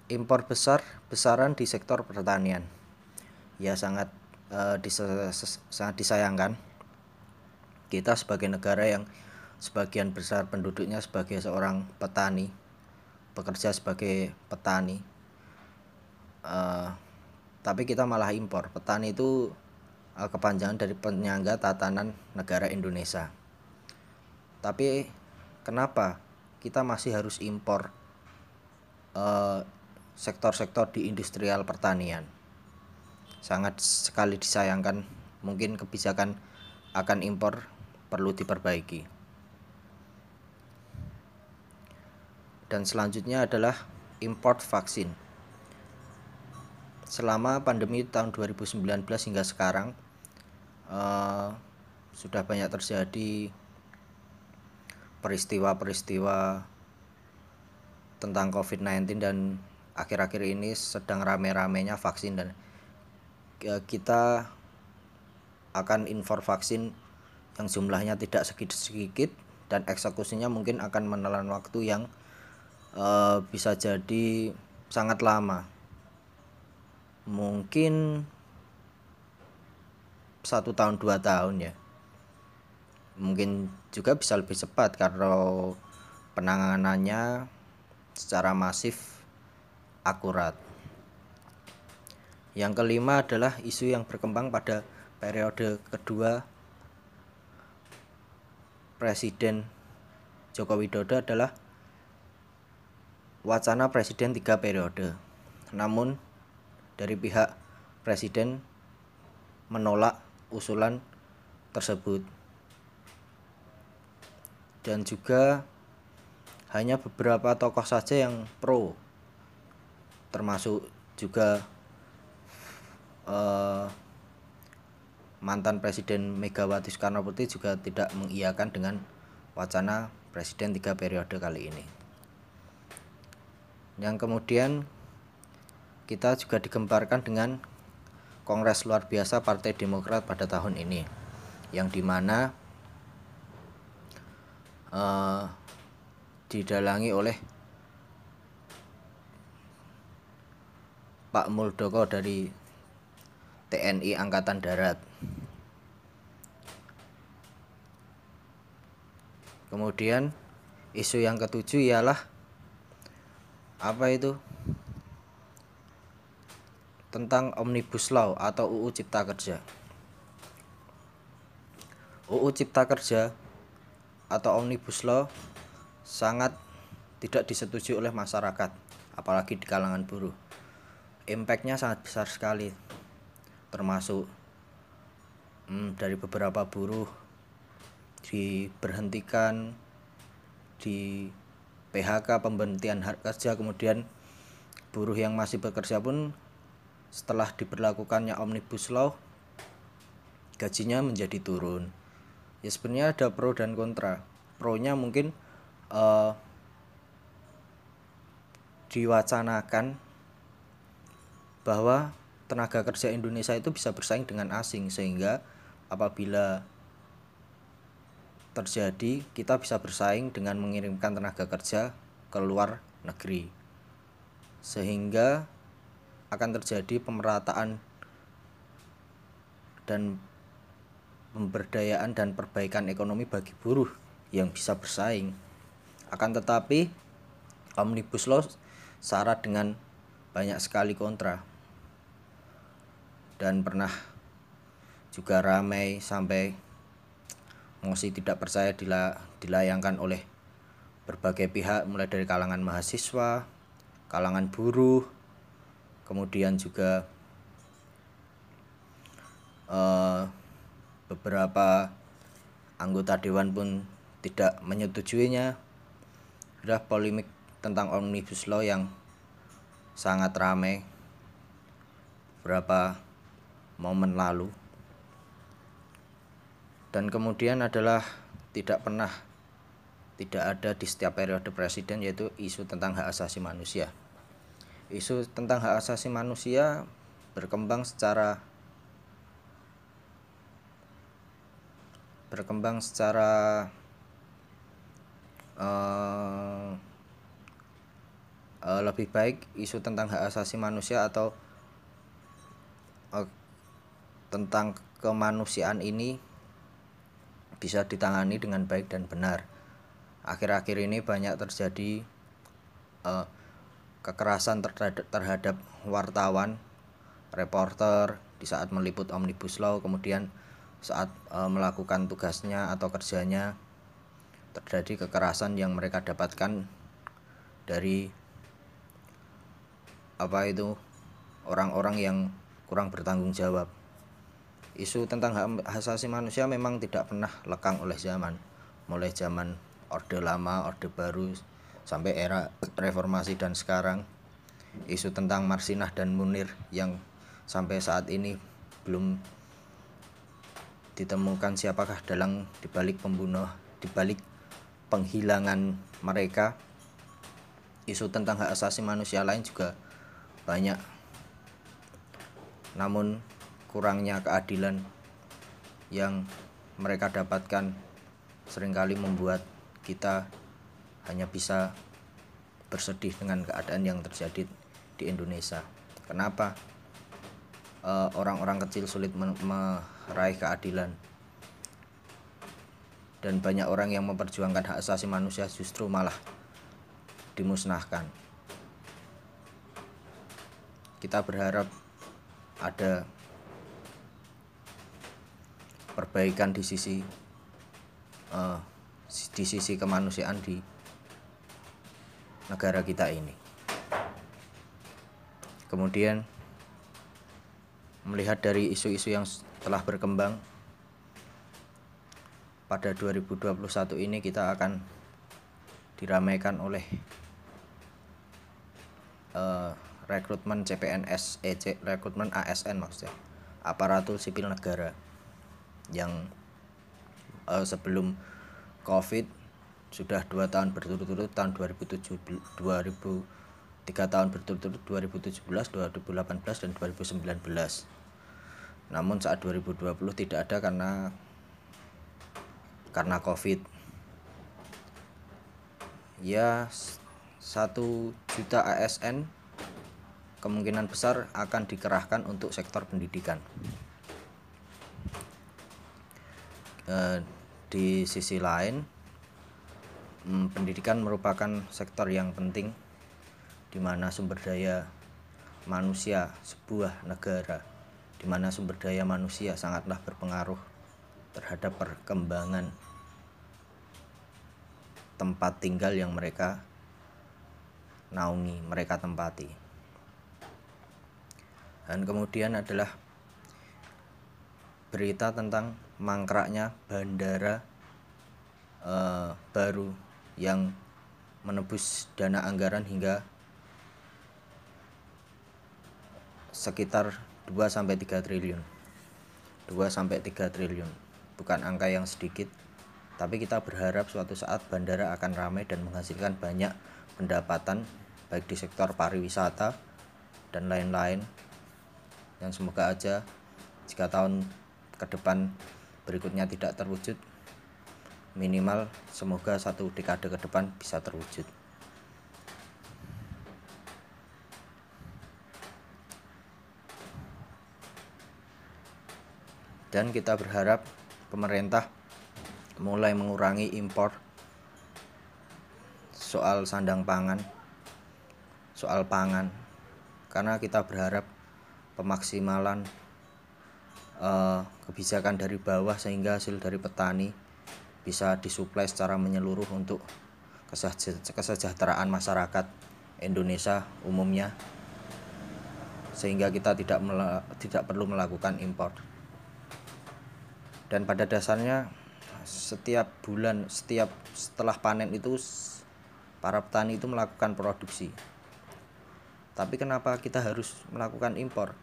impor 0.08 0.48
besar 0.48 0.84
besaran 1.12 1.56
di 1.56 1.68
sektor 1.68 2.04
pertanian. 2.08 2.64
Ya 3.58 3.76
sangat 3.76 4.12
uh, 4.52 4.80
dis 4.80 5.00
sangat 5.72 5.96
disayangkan 5.98 6.56
kita 7.88 8.16
sebagai 8.20 8.52
negara 8.52 8.84
yang 8.88 9.08
sebagian 9.58 10.14
besar 10.14 10.46
penduduknya 10.52 11.02
sebagai 11.02 11.40
seorang 11.42 11.88
petani 11.98 12.54
bekerja 13.34 13.74
sebagai 13.74 14.36
petani 14.52 15.02
uh, 16.46 16.94
tapi 17.66 17.90
kita 17.90 18.06
malah 18.06 18.30
impor 18.36 18.70
petani 18.70 19.18
itu 19.18 19.50
uh, 20.18 20.30
kepanjangan 20.30 20.78
dari 20.78 20.98
penyangga 20.98 21.62
tatanan 21.62 22.18
negara 22.34 22.68
Indonesia. 22.68 23.30
Tapi 24.62 25.06
kenapa 25.62 26.18
kita 26.60 26.82
masih 26.82 27.14
harus 27.14 27.38
impor 27.40 27.94
eh, 29.14 29.62
sektor-sektor 30.18 30.90
di 30.90 31.06
industrial 31.06 31.62
pertanian? 31.62 32.26
Sangat 33.46 33.78
sekali 33.78 34.42
disayangkan. 34.42 35.06
Mungkin 35.46 35.78
kebijakan 35.78 36.34
akan 36.98 37.22
impor 37.22 37.70
perlu 38.10 38.34
diperbaiki. 38.34 39.06
Dan 42.68 42.84
selanjutnya 42.84 43.46
adalah 43.46 43.88
import 44.20 44.60
vaksin 44.60 45.14
selama 47.08 47.64
pandemi 47.64 48.04
tahun 48.04 48.36
2019 48.36 48.84
hingga 49.08 49.44
sekarang 49.48 49.96
uh, 50.92 51.56
sudah 52.12 52.44
banyak 52.44 52.68
terjadi 52.68 53.56
peristiwa-peristiwa 55.24 56.68
tentang 58.20 58.52
COVID-19 58.52 59.24
dan 59.24 59.38
akhir-akhir 59.98 60.46
ini 60.46 60.77
sedang 60.77 61.25
rame-ramenya 61.25 61.98
vaksin 61.98 62.38
dan 62.38 62.54
uh, 63.66 63.82
kita 63.89 64.54
akan 65.74 66.06
impor 66.06 66.46
vaksin 66.46 66.94
yang 67.58 67.68
jumlahnya 67.68 68.16
tidak 68.22 68.46
sedikit-sedikit 68.46 69.34
dan 69.68 69.84
eksekusinya 69.89 70.48
mungkin 70.48 70.80
akan 70.80 71.10
menelan 71.10 71.50
waktu 71.50 71.89
yang 71.89 72.06
uh, 72.94 73.42
bisa 73.50 73.74
jadi 73.74 74.54
sangat 74.88 75.20
lama. 75.25 75.66
Mungkin 77.27 78.24
satu 80.46 80.72
tahun 80.72 80.96
dua 81.01 81.20
tahun 81.20 81.60
ya. 81.60 81.74
Mungkin 83.18 83.68
juga 83.92 84.16
bisa 84.16 84.38
lebih 84.38 84.56
cepat 84.56 84.96
karena 84.96 85.34
penanganannya 86.38 87.50
secara 88.13 88.54
masif 88.54 89.17
akurat 90.08 90.56
yang 92.56 92.72
kelima 92.72 93.28
adalah 93.28 93.60
isu 93.60 93.92
yang 93.92 94.08
berkembang 94.08 94.48
pada 94.48 94.88
periode 95.20 95.84
kedua 95.92 96.48
Presiden 98.98 99.62
Joko 100.58 100.74
Widodo 100.74 101.22
adalah 101.22 101.54
wacana 103.46 103.94
presiden 103.94 104.34
tiga 104.34 104.58
periode. 104.58 105.14
Namun 105.70 106.18
dari 106.98 107.14
pihak 107.14 107.54
presiden 108.02 108.66
menolak 109.70 110.18
usulan 110.50 110.98
tersebut. 111.78 112.26
Dan 114.82 115.06
juga 115.06 115.62
hanya 116.74 116.98
beberapa 116.98 117.54
tokoh 117.54 117.86
saja 117.86 118.26
yang 118.26 118.50
pro. 118.58 118.98
Termasuk 120.30 120.86
juga 121.18 121.66
uh, 123.26 123.88
mantan 125.42 125.80
presiden 125.80 126.36
Megawati 126.38 126.90
Soekarno 126.90 127.22
Putri 127.22 127.46
juga 127.46 127.78
tidak 127.78 128.10
mengiyakan 128.18 128.70
dengan 128.74 128.96
wacana 129.54 130.10
presiden 130.34 130.74
tiga 130.74 130.94
periode 130.94 131.38
kali 131.42 131.70
ini. 131.74 131.86
Yang 133.98 134.16
kemudian 134.22 134.86
kita 136.06 136.38
juga 136.38 136.62
digemparkan 136.62 137.26
dengan 137.26 137.58
Kongres 138.48 138.88
luar 138.88 139.12
biasa 139.12 139.44
Partai 139.44 139.76
Demokrat 139.76 140.24
pada 140.24 140.48
tahun 140.48 140.80
ini, 140.80 141.04
yang 141.76 141.92
di 141.92 142.00
mana 142.00 142.56
uh, 144.94 145.52
didalangi 146.48 147.12
oleh 147.12 147.36
Pak 151.28 151.52
Muldoko 151.52 152.08
dari 152.08 152.48
TNI 153.68 154.16
Angkatan 154.16 154.64
Darat. 154.64 154.96
Kemudian 159.68 160.32
isu 160.96 161.20
yang 161.20 161.36
ketujuh 161.36 161.84
ialah 161.84 162.16
apa 163.84 164.08
itu 164.10 164.40
tentang 167.12 167.52
Omnibus 167.60 168.10
Law 168.16 168.32
atau 168.40 168.72
UU 168.72 168.96
Cipta 168.96 169.28
Kerja. 169.28 169.60
UU 172.32 172.48
Cipta 172.56 172.88
Kerja 172.88 173.36
atau 174.32 174.63
Omnibus 174.63 175.04
Law 175.04 175.28
sangat 176.08 176.56
tidak 177.20 177.44
disetujui 177.52 178.00
oleh 178.00 178.16
masyarakat, 178.16 178.72
apalagi 179.20 179.60
di 179.60 179.68
kalangan 179.68 180.08
buruh. 180.08 180.47
Impactnya 181.28 181.76
sangat 181.76 182.08
besar 182.08 182.32
sekali, 182.32 182.72
termasuk 183.68 184.24
hmm, 185.68 186.00
dari 186.00 186.16
beberapa 186.16 186.63
buruh 186.63 187.08
diberhentikan, 188.24 189.76
di 190.80 191.28
PHK 191.92 192.40
pemberhentian 192.40 193.04
hak 193.04 193.28
kerja, 193.28 193.60
kemudian 193.60 194.08
buruh 194.96 195.20
yang 195.20 195.36
masih 195.36 195.60
bekerja 195.60 196.00
pun 196.00 196.32
setelah 197.12 197.52
diberlakukannya 197.52 198.36
omnibus 198.40 198.88
law 198.88 199.16
gajinya 200.58 201.04
menjadi 201.06 201.38
turun. 201.44 201.94
Ya 202.66 202.74
sebenarnya 202.74 203.13
ada 203.13 203.28
pro 203.30 203.54
dan 203.54 203.78
kontra. 203.78 204.26
Pro 204.58 204.74
nya 204.80 204.98
mungkin 204.98 205.32
uh, 205.94 206.34
diwacanakan 208.90 210.07
bahwa 211.67 212.15
tenaga 212.47 212.88
kerja 212.88 213.12
Indonesia 213.12 213.51
itu 213.51 213.75
bisa 213.75 213.91
bersaing 213.91 214.23
dengan 214.23 214.56
asing 214.56 214.88
sehingga 214.88 215.43
apabila 215.91 216.63
terjadi 218.56 219.27
kita 219.36 219.60
bisa 219.60 219.75
bersaing 219.84 220.32
dengan 220.32 220.56
mengirimkan 220.63 221.12
tenaga 221.12 221.43
kerja 221.51 221.91
ke 222.32 222.39
luar 222.39 222.80
negeri 223.03 223.51
sehingga 224.63 225.43
akan 226.32 226.56
terjadi 226.56 227.03
pemerataan 227.03 227.84
dan 229.84 230.19
pemberdayaan 231.32 232.12
dan 232.15 232.32
perbaikan 232.36 232.88
ekonomi 232.91 233.23
bagi 233.23 233.56
buruh 233.63 233.88
yang 234.36 234.51
bisa 234.51 234.75
bersaing. 234.75 235.32
Akan 236.12 236.36
tetapi 236.36 236.91
Omnibus 237.80 238.27
Law 238.27 238.43
syarat 238.99 239.39
dengan 239.43 239.80
banyak 240.36 240.60
sekali 240.60 240.97
kontra. 240.97 241.57
Dan 243.38 243.62
pernah 243.62 243.93
juga 245.13 245.41
ramai 245.41 246.02
sampai 246.02 246.58
mosi 247.86 248.10
tidak 248.10 248.41
percaya 248.41 248.73
dilayangkan 249.41 250.02
oleh 250.02 250.26
berbagai 251.08 251.47
pihak 251.47 251.88
mulai 251.88 252.10
dari 252.12 252.28
kalangan 252.28 252.60
mahasiswa, 252.60 253.47
kalangan 254.12 254.52
buruh, 254.52 255.08
kemudian 256.04 256.60
juga 256.60 257.08
uh, 259.71 260.28
beberapa 261.08 261.93
anggota 262.76 263.15
dewan 263.21 263.56
pun 263.56 263.88
tidak 264.19 264.60
menyetujuinya. 264.65 265.56
Sudah 266.60 266.84
polemik 266.84 267.30
tentang 267.63 267.93
omnibus 267.95 268.43
law 268.52 268.60
yang 268.60 268.91
sangat 269.95 270.36
ramai. 270.36 270.84
Beberapa 272.43 273.07
momen 273.78 274.18
lalu. 274.18 274.50
Dan 276.90 277.13
kemudian 277.13 277.62
adalah 277.62 278.02
tidak 278.54 278.82
pernah 278.82 279.10
tidak 280.18 280.44
ada 280.58 280.74
di 280.74 280.90
setiap 280.90 281.13
periode 281.13 281.54
presiden 281.54 282.02
yaitu 282.02 282.34
isu 282.42 282.66
tentang 282.66 282.98
hak 282.98 283.13
asasi 283.13 283.38
manusia. 283.38 283.94
Isu 284.90 285.30
tentang 285.30 285.62
hak 285.62 285.78
asasi 285.78 286.10
manusia 286.10 286.90
berkembang 287.38 287.86
secara 287.86 288.42
berkembang 292.34 292.82
secara 292.82 293.70
uh, 295.56 296.76
uh, 298.66 298.82
lebih 298.84 299.08
baik 299.13 299.46
isu 299.56 299.80
tentang 299.86 300.10
hak 300.10 300.34
asasi 300.34 300.58
manusia 300.60 301.06
atau 301.08 301.32
uh, 303.16 303.28
tentang 304.34 304.76
kemanusiaan 305.00 305.80
ini 305.80 306.20
bisa 307.58 307.86
ditangani 307.86 308.38
dengan 308.38 308.66
baik 308.70 308.92
dan 308.92 309.10
benar. 309.10 309.46
Akhir-akhir 310.28 310.78
ini 310.84 311.00
banyak 311.00 311.40
terjadi 311.40 312.04
uh, 313.08 313.26
kekerasan 314.08 314.63
terhadap, 314.63 315.06
terhadap 315.12 315.56
wartawan, 315.84 316.56
reporter 317.36 318.20
di 318.40 318.48
saat 318.48 318.72
meliput 318.72 319.12
omnibus 319.12 319.60
law, 319.60 319.84
kemudian 319.84 320.32
saat 320.80 321.10
e, 321.34 321.40
melakukan 321.50 322.06
tugasnya 322.08 322.70
atau 322.72 322.88
kerjanya 322.94 323.58
terjadi 324.54 325.06
kekerasan 325.06 325.58
yang 325.58 325.74
mereka 325.74 326.06
dapatkan 326.06 326.70
dari 327.68 328.08
apa 330.18 330.40
itu 330.50 330.74
orang-orang 331.46 331.96
yang 332.00 332.18
kurang 332.72 332.90
bertanggung 332.90 333.34
jawab. 333.34 333.70
Isu 334.78 335.10
tentang 335.10 335.34
hak 335.34 335.66
asasi 335.66 336.06
manusia 336.06 336.46
memang 336.46 336.78
tidak 336.78 337.10
pernah 337.10 337.34
lekang 337.50 337.82
oleh 337.82 337.98
zaman, 337.98 338.38
mulai 338.86 339.10
zaman 339.10 339.58
Orde 339.90 340.22
Lama, 340.22 340.70
Orde 340.70 340.86
Baru, 340.86 341.34
sampai 341.82 342.13
era 342.13 342.54
reformasi 342.78 343.34
dan 343.42 343.58
sekarang. 343.58 344.06
Isu 344.86 345.18
tentang 345.18 345.50
Marsinah 345.50 345.90
dan 345.98 346.13
Munir 346.13 346.54
yang 346.70 347.02
sampai 347.50 347.82
saat 347.82 348.06
ini 348.13 348.38
belum 348.86 349.18
ditemukan 350.94 351.58
siapakah 351.58 351.98
dalam 352.06 352.46
dibalik 352.62 353.02
pembunuh 353.02 353.50
dibalik 353.82 354.22
penghilangan 354.94 355.74
mereka. 356.06 356.54
Isu 357.90 358.13
tentang 358.13 358.38
hak 358.38 358.54
asasi 358.54 358.86
manusia 358.86 359.26
lain 359.26 359.42
juga 359.42 359.74
banyak. 360.46 360.78
Namun 362.78 363.18
kurangnya 363.78 364.26
keadilan 364.26 364.82
yang 365.94 366.26
mereka 366.82 367.13
dapatkan 367.13 367.78
sering 368.50 368.74
kali 368.74 368.98
membuat 368.98 369.46
kita 369.86 370.26
hanya 371.06 371.30
bisa 371.30 371.78
bersedih 372.74 373.13
dengan 373.13 373.46
keadaan 373.46 373.86
yang 373.86 374.02
terjadi 374.02 374.50
di 374.98 375.04
Indonesia. 375.06 375.62
Kenapa 376.10 376.58
eh, 377.86 378.10
orang-orang 378.18 378.58
uh, 378.58 378.62
kecil 378.66 378.90
sulit 378.90 379.13
meraih 379.13 380.42
keadilan 380.42 380.90
dan 383.22 383.38
banyak 383.46 383.70
orang 383.70 383.94
yang 383.94 384.10
memperjuangkan 384.10 384.74
hak 384.74 384.78
asasi 384.82 385.06
manusia 385.06 385.46
justru 385.46 385.86
malah 385.86 386.18
dimusnahkan. 387.38 388.10
Kita 390.98 391.22
berharap 391.22 391.70
ada 392.58 393.06
perbaikan 395.98 396.54
di 396.54 396.62
sisi 396.62 397.02
uh, 398.30 398.62
di 399.34 399.46
sisi 399.50 399.82
kemanusiaan 399.82 400.38
di 400.46 400.62
negara 402.54 402.86
kita 402.86 403.10
ini. 403.10 403.34
Kemudian 405.66 406.22
melihat 408.06 408.38
dari 408.38 408.70
isu-isu 408.70 409.10
yang 409.10 409.26
telah 409.66 409.82
berkembang 409.82 410.38
pada 412.70 412.94
2021 412.94 413.58
ini 413.98 414.22
kita 414.22 414.54
akan 414.54 414.80
diramaikan 415.98 416.62
oleh 416.62 416.86
uh, 419.34 419.74
rekrutmen 420.06 420.62
CPNS, 420.62 421.42
EC, 421.42 421.82
rekrutmen 421.82 422.30
ASN 422.32 422.80
maksudnya, 422.80 423.12
aparatur 423.66 424.22
sipil 424.22 424.46
negara 424.48 424.94
yang 425.91 426.28
uh, 427.47 427.63
sebelum 427.63 428.15
COVID 428.84 429.26
sudah 429.91 430.23
dua 430.28 430.52
tahun 430.52 430.76
berturut-turut 430.76 431.32
tahun 431.32 431.56
2007 431.56 432.19
2000 432.60 432.91
tiga 433.88 434.04
tahun 434.12 434.36
berturut-turut 434.36 434.84
2017 434.84 435.47
2018 435.47 436.43
dan 436.43 436.71
2019 436.76 437.23
namun 438.91 439.19
saat 439.19 439.39
2020 439.43 439.95
tidak 440.15 440.47
ada 440.47 440.63
karena 440.63 440.91
karena 442.95 443.19
covid. 443.19 443.60
Ya 446.23 446.71
satu 447.38 448.12
juta 448.34 448.65
ASN 448.65 449.30
kemungkinan 450.41 450.89
besar 450.89 451.30
akan 451.36 451.69
dikerahkan 451.69 452.26
untuk 452.26 452.52
sektor 452.52 452.89
pendidikan 452.89 453.38
e, 456.88 457.21
di 457.67 458.08
sisi 458.08 458.39
lain 458.39 458.82
hmm, 460.26 460.56
pendidikan 460.56 461.04
merupakan 461.04 461.62
sektor 461.69 462.08
yang 462.08 462.32
penting 462.32 462.71
di 463.69 463.80
mana 463.84 464.10
sumber 464.10 464.39
daya 464.39 464.88
manusia 465.67 466.32
sebuah 466.41 467.04
negara 467.04 467.62
di 468.17 468.26
mana 468.26 468.50
sumber 468.50 468.80
daya 468.80 469.06
manusia 469.06 469.54
sangatlah 469.60 470.02
berpengaruh 470.02 470.58
terhadap 471.38 471.76
perkembangan 471.78 472.73
tempat 475.21 475.62
tinggal 475.62 475.93
yang 475.93 476.13
mereka 476.13 476.62
naungi, 478.13 478.62
mereka 478.63 479.02
tempati. 479.02 479.50
Dan 481.88 482.04
kemudian 482.06 482.54
adalah 482.54 482.93
berita 484.93 485.34
tentang 485.34 485.76
mangkraknya 485.98 486.78
bandara 486.86 487.66
eh, 488.86 489.32
baru 489.54 489.90
yang 490.38 490.74
menebus 491.42 492.12
dana 492.14 492.46
anggaran 492.46 492.86
hingga 492.86 493.26
sekitar 496.54 497.18
2 497.48 497.54
sampai 497.70 497.96
3 497.96 498.20
triliun. 498.26 498.62
2 499.70 499.78
sampai 499.88 500.20
3 500.20 500.50
triliun. 500.50 500.90
Bukan 501.38 501.62
angka 501.62 501.88
yang 501.88 502.10
sedikit, 502.10 502.50
tapi 503.16 503.38
kita 503.38 503.62
berharap 503.62 504.10
suatu 504.10 504.34
saat 504.34 504.66
bandara 504.68 505.14
akan 505.14 505.32
ramai 505.38 505.64
dan 505.70 505.86
menghasilkan 505.86 506.38
banyak 506.38 506.74
pendapatan 507.16 507.86
baik 508.28 508.50
di 508.50 508.58
sektor 508.60 508.92
pariwisata 508.98 509.78
dan 510.52 510.68
lain-lain. 510.68 511.24
Dan 512.38 512.50
semoga 512.54 512.94
aja 512.94 513.24
jika 513.88 514.12
tahun 514.12 514.44
ke 514.98 515.06
depan 515.14 515.50
berikutnya 516.08 516.48
tidak 516.48 516.80
terwujud. 516.80 517.20
Minimal 518.39 518.88
semoga 519.12 519.60
satu 519.60 519.91
dekade 519.91 520.32
ke 520.32 520.39
depan 520.39 520.72
bisa 520.80 521.04
terwujud. 521.04 521.43
Dan 529.91 530.15
kita 530.15 530.39
berharap 530.39 530.88
pemerintah 531.28 531.91
mulai 532.80 533.12
mengurangi 533.12 533.76
impor 533.76 534.15
soal 536.15 536.63
sandang 536.63 537.04
pangan 537.04 537.58
soal 538.78 539.10
pangan. 539.10 539.50
Karena 540.30 540.62
kita 540.62 540.86
berharap 540.86 541.26
pemaksimalan 541.98 542.86
uh, 544.21 544.65
kebijakan 544.89 545.38
dari 545.38 545.58
bawah 545.62 545.97
sehingga 545.97 546.38
hasil 546.38 546.58
dari 546.58 546.77
petani 546.82 547.30
bisa 548.08 548.39
disuplai 548.39 548.88
secara 548.88 549.19
menyeluruh 549.19 549.67
untuk 549.75 549.99
kesejahteraan 551.27 552.08
masyarakat 552.08 552.65
Indonesia 553.23 553.88
umumnya 554.03 554.56
sehingga 556.17 556.49
kita 556.49 556.73
tidak 556.73 556.99
tidak 557.62 557.84
perlu 557.86 558.10
melakukan 558.10 558.58
impor. 558.58 558.89
Dan 560.89 561.03
pada 561.03 561.30
dasarnya 561.30 561.91
setiap 562.47 563.12
bulan 563.21 563.67
setiap 563.67 564.10
setelah 564.32 564.80
panen 564.80 565.12
itu 565.13 565.36
para 566.39 566.63
petani 566.63 566.97
itu 566.97 567.06
melakukan 567.06 567.53
produksi. 567.53 568.10
Tapi 569.53 569.75
kenapa 569.77 570.17
kita 570.17 570.41
harus 570.41 570.73
melakukan 570.89 571.38
impor 571.38 571.75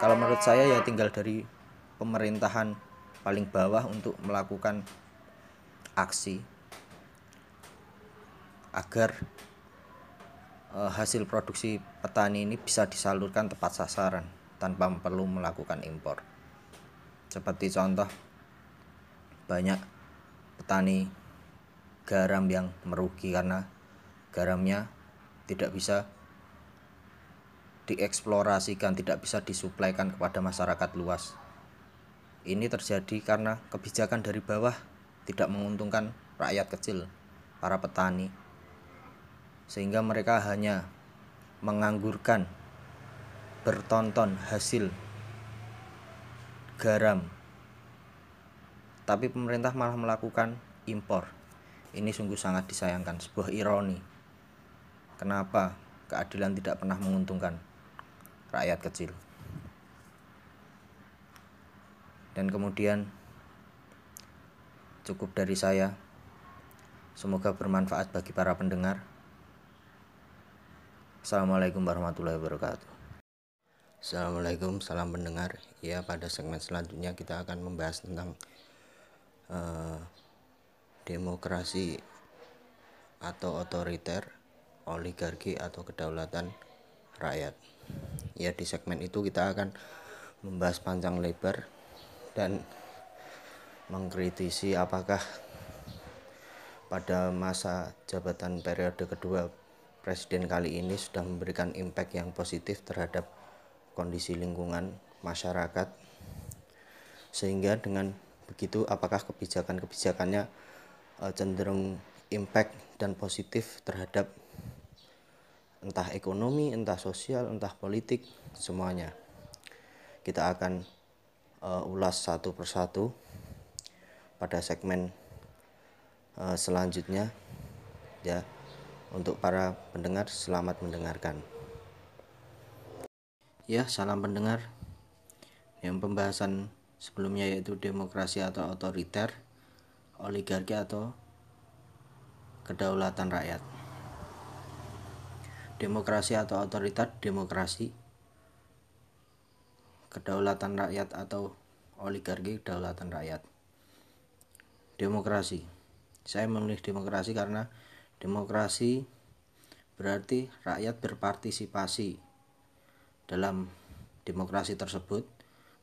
kalau 0.00 0.16
menurut 0.16 0.40
saya 0.40 0.64
ya 0.64 0.80
tinggal 0.80 1.12
dari 1.12 1.44
pemerintahan 2.00 2.72
paling 3.20 3.44
bawah 3.44 3.84
untuk 3.84 4.16
melakukan 4.24 4.80
aksi 5.92 6.40
agar 8.72 9.12
uh, 10.72 10.88
hasil 10.88 11.28
produksi 11.28 11.84
petani 12.00 12.48
ini 12.48 12.56
bisa 12.56 12.88
disalurkan 12.88 13.52
tepat 13.52 13.76
sasaran 13.76 14.24
tanpa 14.56 14.88
perlu 14.88 15.28
melakukan 15.28 15.84
impor. 15.84 16.24
Seperti 17.28 17.68
contoh 17.68 18.08
banyak 19.52 19.76
petani 20.56 21.12
garam 22.08 22.48
yang 22.48 22.72
merugi 22.88 23.36
karena 23.36 23.68
garamnya 24.32 24.88
tidak 25.44 25.76
bisa 25.76 26.08
dieksplorasikan, 27.88 28.96
tidak 28.96 29.24
bisa 29.24 29.40
disuplaikan 29.40 30.12
kepada 30.12 30.42
masyarakat 30.44 30.90
luas. 30.96 31.36
Ini 32.44 32.66
terjadi 32.72 33.20
karena 33.20 33.60
kebijakan 33.68 34.24
dari 34.24 34.40
bawah 34.40 34.72
tidak 35.28 35.52
menguntungkan 35.52 36.16
rakyat 36.40 36.72
kecil, 36.72 37.04
para 37.60 37.76
petani, 37.78 38.32
sehingga 39.68 40.00
mereka 40.00 40.40
hanya 40.40 40.88
menganggurkan 41.60 42.48
bertonton 43.60 44.40
hasil 44.48 44.88
garam, 46.80 47.28
tapi 49.04 49.28
pemerintah 49.28 49.76
malah 49.76 50.00
melakukan 50.00 50.56
impor. 50.88 51.28
Ini 51.92 52.08
sungguh 52.08 52.40
sangat 52.40 52.70
disayangkan, 52.72 53.20
sebuah 53.20 53.52
ironi. 53.52 54.00
Kenapa 55.20 55.76
keadilan 56.08 56.56
tidak 56.56 56.80
pernah 56.80 56.96
menguntungkan 56.96 57.60
rakyat 58.50 58.78
kecil? 58.82 59.12
dan 62.30 62.46
kemudian 62.46 63.10
cukup 65.02 65.34
dari 65.34 65.58
saya 65.58 65.98
semoga 67.18 67.52
bermanfaat 67.52 68.14
bagi 68.14 68.30
para 68.30 68.54
pendengar 68.54 69.02
Assalamualaikum 71.20 71.84
warahmatullahi 71.84 72.40
wabarakatuh. 72.40 72.88
Assalamualaikum, 74.00 74.80
salam 74.80 75.12
pendengar. 75.12 75.60
Ya, 75.84 76.00
pada 76.00 76.32
segmen 76.32 76.64
selanjutnya 76.64 77.12
kita 77.12 77.44
akan 77.44 77.60
membahas 77.60 78.00
tentang 78.00 78.32
uh, 79.52 80.00
demokrasi 81.04 82.00
atau 83.20 83.60
otoriter, 83.60 84.32
oligarki 84.88 85.60
atau 85.60 85.84
kedaulatan 85.84 86.56
rakyat. 87.20 87.52
Ya, 88.40 88.56
di 88.56 88.64
segmen 88.64 89.04
itu 89.04 89.20
kita 89.20 89.52
akan 89.52 89.76
membahas 90.40 90.80
panjang 90.80 91.20
lebar 91.20 91.68
dan 92.32 92.64
mengkritisi 93.92 94.72
apakah 94.78 95.20
pada 96.88 97.30
masa 97.30 97.92
jabatan 98.08 98.64
periode 98.64 99.04
kedua 99.06 99.52
presiden 100.00 100.48
kali 100.48 100.80
ini 100.80 100.96
sudah 100.96 101.20
memberikan 101.20 101.76
impact 101.76 102.16
yang 102.16 102.32
positif 102.32 102.80
terhadap 102.82 103.28
kondisi 103.92 104.32
lingkungan 104.32 104.96
masyarakat. 105.20 105.92
Sehingga 107.30 107.78
dengan 107.78 108.16
begitu 108.48 108.82
apakah 108.88 109.22
kebijakan-kebijakannya 109.22 110.48
uh, 111.22 111.32
cenderung 111.36 112.00
impact 112.32 112.74
dan 112.96 113.14
positif 113.14 113.84
terhadap 113.84 114.32
entah 115.80 116.12
ekonomi, 116.12 116.76
entah 116.76 117.00
sosial, 117.00 117.48
entah 117.48 117.72
politik, 117.72 118.24
semuanya. 118.52 119.16
Kita 120.20 120.52
akan 120.52 120.84
uh, 121.64 121.82
ulas 121.88 122.20
satu 122.20 122.52
persatu 122.52 123.12
pada 124.36 124.60
segmen 124.60 125.08
uh, 126.36 126.56
selanjutnya 126.56 127.32
ya 128.20 128.44
untuk 129.10 129.40
para 129.42 129.74
pendengar, 129.90 130.30
selamat 130.30 130.84
mendengarkan. 130.86 131.42
Ya, 133.66 133.86
salam 133.90 134.22
pendengar. 134.22 134.70
Yang 135.80 135.96
pembahasan 136.04 136.52
sebelumnya 137.00 137.48
yaitu 137.48 137.74
demokrasi 137.74 138.44
atau 138.44 138.68
otoriter, 138.70 139.32
oligarki 140.20 140.76
atau 140.76 141.16
kedaulatan 142.68 143.32
rakyat. 143.32 143.79
Demokrasi 145.80 146.36
atau 146.36 146.60
otoriter, 146.60 147.08
demokrasi, 147.24 147.88
kedaulatan 150.12 150.76
rakyat 150.76 151.16
atau 151.16 151.56
oligarki, 151.96 152.60
kedaulatan 152.60 153.08
rakyat. 153.08 153.40
Demokrasi. 155.00 155.64
Saya 156.28 156.44
memilih 156.44 156.84
demokrasi 156.84 157.32
karena 157.32 157.72
Demokrasi 158.20 159.00
berarti 159.96 160.52
rakyat 160.60 161.00
berpartisipasi 161.00 162.20
dalam 163.24 163.72
demokrasi 164.28 164.76
tersebut 164.76 165.24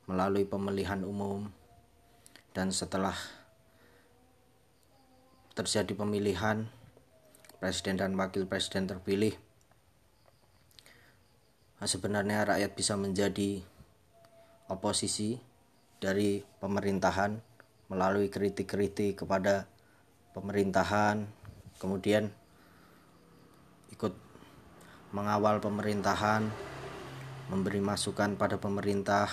melalui 0.06 0.46
pemilihan 0.46 1.02
umum 1.02 1.50
dan 2.54 2.70
setelah 2.70 3.18
terjadi 5.58 5.98
pemilihan 5.98 6.70
presiden 7.58 7.98
dan 7.98 8.14
wakil 8.14 8.46
presiden 8.46 8.86
terpilih 8.86 9.34
sebenarnya 11.86 12.48
rakyat 12.48 12.72
bisa 12.74 12.98
menjadi 12.98 13.62
oposisi 14.66 15.38
dari 16.02 16.42
pemerintahan 16.58 17.38
melalui 17.92 18.32
kritik-kritik 18.32 19.22
kepada 19.22 19.70
pemerintahan 20.34 21.28
kemudian 21.78 22.34
ikut 23.94 24.14
mengawal 25.14 25.62
pemerintahan, 25.62 26.52
memberi 27.48 27.80
masukan 27.80 28.36
pada 28.36 28.60
pemerintah 28.60 29.30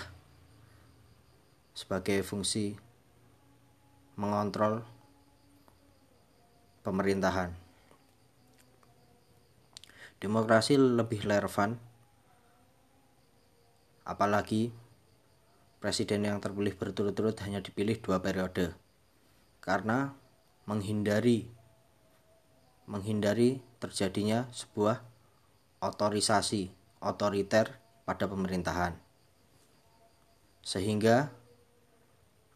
sebagai 1.76 2.24
fungsi 2.24 2.80
mengontrol 4.16 4.88
pemerintahan. 6.88 7.52
Demokrasi 10.24 10.80
lebih 10.80 11.28
relevan 11.28 11.76
apalagi 14.06 14.70
presiden 15.82 16.30
yang 16.30 16.38
terpilih 16.38 16.78
berturut-turut 16.78 17.36
hanya 17.42 17.60
dipilih 17.60 17.98
dua 18.00 18.22
periode 18.22 18.78
karena 19.60 20.14
menghindari 20.70 21.50
menghindari 22.86 23.66
terjadinya 23.82 24.46
sebuah 24.54 25.02
otorisasi 25.82 26.70
otoriter 27.02 27.82
pada 28.06 28.30
pemerintahan. 28.30 28.94
Sehingga 30.62 31.34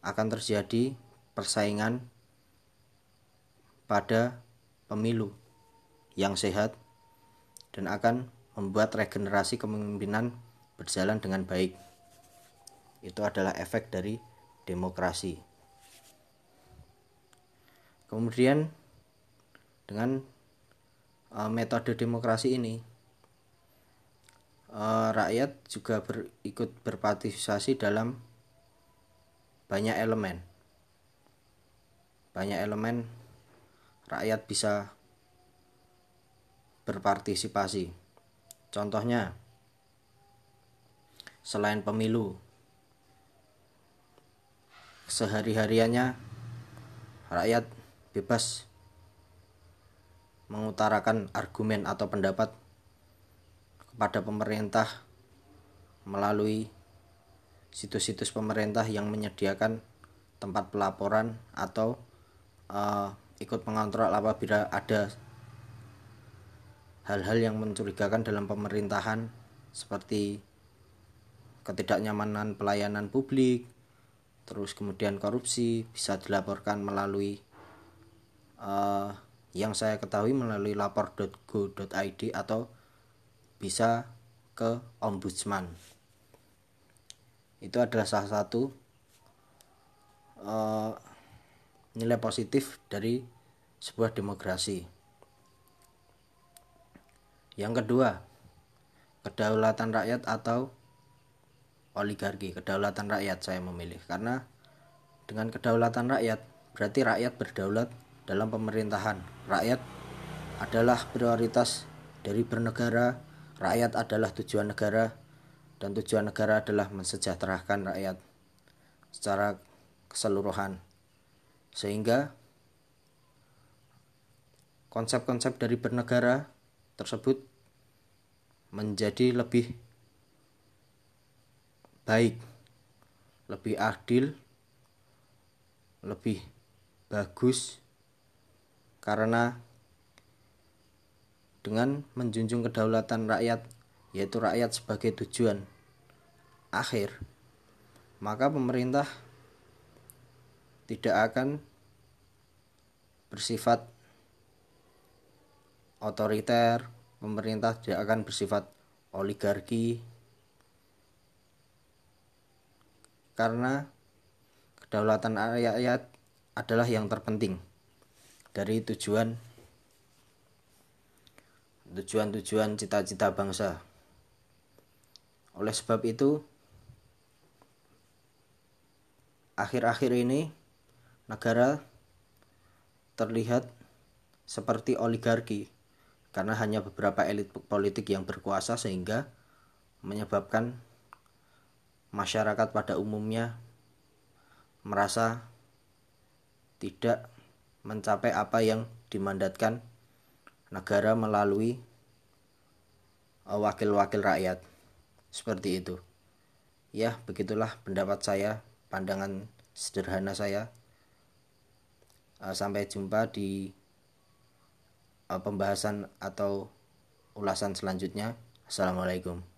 akan 0.02 0.26
terjadi 0.30 0.94
persaingan 1.34 2.02
pada 3.90 4.42
pemilu 4.86 5.34
yang 6.14 6.34
sehat 6.34 6.74
dan 7.70 7.86
akan 7.86 8.30
membuat 8.58 8.94
regenerasi 8.94 9.58
kepemimpinan 9.58 10.34
berjalan 10.80 11.20
dengan 11.20 11.44
baik. 11.44 11.76
Itu 13.04 13.20
adalah 13.20 13.52
efek 13.60 13.92
dari 13.92 14.16
demokrasi. 14.64 15.36
Kemudian 18.08 18.72
dengan 19.84 20.24
uh, 21.34 21.50
metode 21.50 21.94
demokrasi 21.94 22.56
ini 22.56 22.80
uh, 24.70 25.10
rakyat 25.14 25.66
juga 25.66 26.02
ber, 26.02 26.30
ikut 26.46 26.70
berpartisipasi 26.82 27.78
dalam 27.78 28.18
banyak 29.70 29.94
elemen 29.98 30.42
banyak 32.30 32.58
elemen 32.62 33.06
rakyat 34.06 34.46
bisa 34.46 34.94
berpartisipasi 36.86 37.90
contohnya 38.70 39.34
selain 41.50 41.82
pemilu. 41.82 42.38
Sehari-hariannya 45.10 46.14
rakyat 47.26 47.66
bebas 48.14 48.70
mengutarakan 50.46 51.26
argumen 51.34 51.90
atau 51.90 52.06
pendapat 52.06 52.54
kepada 53.82 54.22
pemerintah 54.22 54.86
melalui 56.06 56.70
situs-situs 57.74 58.30
pemerintah 58.30 58.86
yang 58.86 59.10
menyediakan 59.10 59.82
tempat 60.38 60.70
pelaporan 60.70 61.34
atau 61.50 61.98
uh, 62.70 63.10
ikut 63.42 63.66
mengontrol 63.66 64.14
apabila 64.14 64.70
ada 64.70 65.10
hal-hal 67.10 67.42
yang 67.42 67.58
mencurigakan 67.58 68.22
dalam 68.22 68.46
pemerintahan 68.46 69.26
seperti 69.74 70.46
ketidaknyamanan 71.62 72.56
pelayanan 72.56 73.12
publik, 73.12 73.68
terus 74.48 74.72
kemudian 74.72 75.20
korupsi 75.20 75.86
bisa 75.92 76.16
dilaporkan 76.18 76.82
melalui 76.82 77.38
uh, 78.58 79.12
yang 79.54 79.74
saya 79.74 79.98
ketahui 79.98 80.34
melalui 80.34 80.78
lapor.go.id 80.78 82.20
atau 82.32 82.70
bisa 83.60 84.08
ke 84.54 84.80
ombudsman. 85.02 85.68
Itu 87.60 87.76
adalah 87.82 88.08
salah 88.08 88.30
satu 88.40 88.72
uh, 90.40 90.96
nilai 91.98 92.16
positif 92.16 92.80
dari 92.88 93.20
sebuah 93.80 94.16
demokrasi. 94.16 94.86
Yang 97.60 97.84
kedua 97.84 98.24
kedaulatan 99.26 99.92
rakyat 99.92 100.22
atau 100.24 100.72
oligarki 101.94 102.54
kedaulatan 102.54 103.10
rakyat 103.10 103.38
saya 103.42 103.58
memilih 103.58 103.98
karena 104.06 104.46
dengan 105.26 105.50
kedaulatan 105.50 106.10
rakyat 106.10 106.40
berarti 106.74 107.00
rakyat 107.06 107.32
berdaulat 107.38 107.88
dalam 108.26 108.50
pemerintahan. 108.50 109.18
Rakyat 109.50 109.80
adalah 110.62 111.02
prioritas 111.10 111.86
dari 112.22 112.46
bernegara, 112.46 113.18
rakyat 113.58 113.98
adalah 113.98 114.30
tujuan 114.30 114.70
negara, 114.70 115.14
dan 115.82 115.96
tujuan 115.96 116.30
negara 116.30 116.62
adalah 116.62 116.92
mensejahterakan 116.94 117.90
rakyat 117.90 118.16
secara 119.10 119.58
keseluruhan. 120.06 120.78
Sehingga 121.74 122.34
konsep-konsep 124.90 125.58
dari 125.58 125.74
bernegara 125.78 126.50
tersebut 126.98 127.42
menjadi 128.70 129.34
lebih 129.34 129.74
baik, 132.10 132.42
lebih 133.46 133.78
adil, 133.78 134.34
lebih 136.02 136.42
bagus 137.06 137.78
karena 138.98 139.62
dengan 141.62 142.02
menjunjung 142.18 142.66
kedaulatan 142.66 143.30
rakyat, 143.30 143.62
yaitu 144.10 144.42
rakyat 144.42 144.74
sebagai 144.74 145.22
tujuan 145.22 145.62
akhir, 146.74 147.14
maka 148.18 148.50
pemerintah 148.50 149.06
tidak 150.90 151.30
akan 151.30 151.62
bersifat 153.30 153.86
otoriter, 156.02 156.90
pemerintah 157.22 157.78
tidak 157.78 158.02
akan 158.02 158.26
bersifat 158.26 158.66
oligarki 159.14 160.09
karena 163.38 163.86
kedaulatan 164.86 165.38
rakyat 165.38 166.10
adalah 166.58 166.86
yang 166.86 167.06
terpenting 167.06 167.62
dari 168.50 168.82
tujuan 168.82 169.38
tujuan-tujuan 171.90 172.78
cita-cita 172.78 173.34
bangsa. 173.34 173.82
Oleh 175.58 175.74
sebab 175.74 176.06
itu, 176.06 176.38
akhir-akhir 179.58 180.14
ini 180.14 180.54
negara 181.26 181.82
terlihat 183.18 183.66
seperti 184.46 184.94
oligarki 184.94 185.70
karena 186.30 186.54
hanya 186.58 186.78
beberapa 186.82 187.26
elit 187.26 187.50
politik 187.50 188.06
yang 188.10 188.22
berkuasa 188.22 188.78
sehingga 188.78 189.26
menyebabkan 190.00 190.78
masyarakat 192.10 192.74
pada 192.74 192.98
umumnya 192.98 193.58
merasa 194.82 195.46
tidak 196.80 197.28
mencapai 197.84 198.32
apa 198.32 198.64
yang 198.64 198.88
dimandatkan 199.12 199.84
negara 200.72 201.12
melalui 201.18 201.82
uh, 203.46 203.58
wakil-wakil 203.58 204.22
rakyat. 204.22 204.58
Seperti 205.30 205.82
itu. 205.82 205.98
Ya, 206.90 207.18
begitulah 207.28 207.78
pendapat 207.86 208.18
saya, 208.22 208.50
pandangan 208.90 209.46
sederhana 209.76 210.34
saya. 210.34 210.72
Uh, 212.40 212.56
sampai 212.56 212.88
jumpa 212.88 213.28
di 213.30 213.76
uh, 215.28 215.38
pembahasan 215.38 216.08
atau 216.18 216.72
ulasan 217.36 217.76
selanjutnya. 217.76 218.34
Assalamualaikum. 218.66 219.49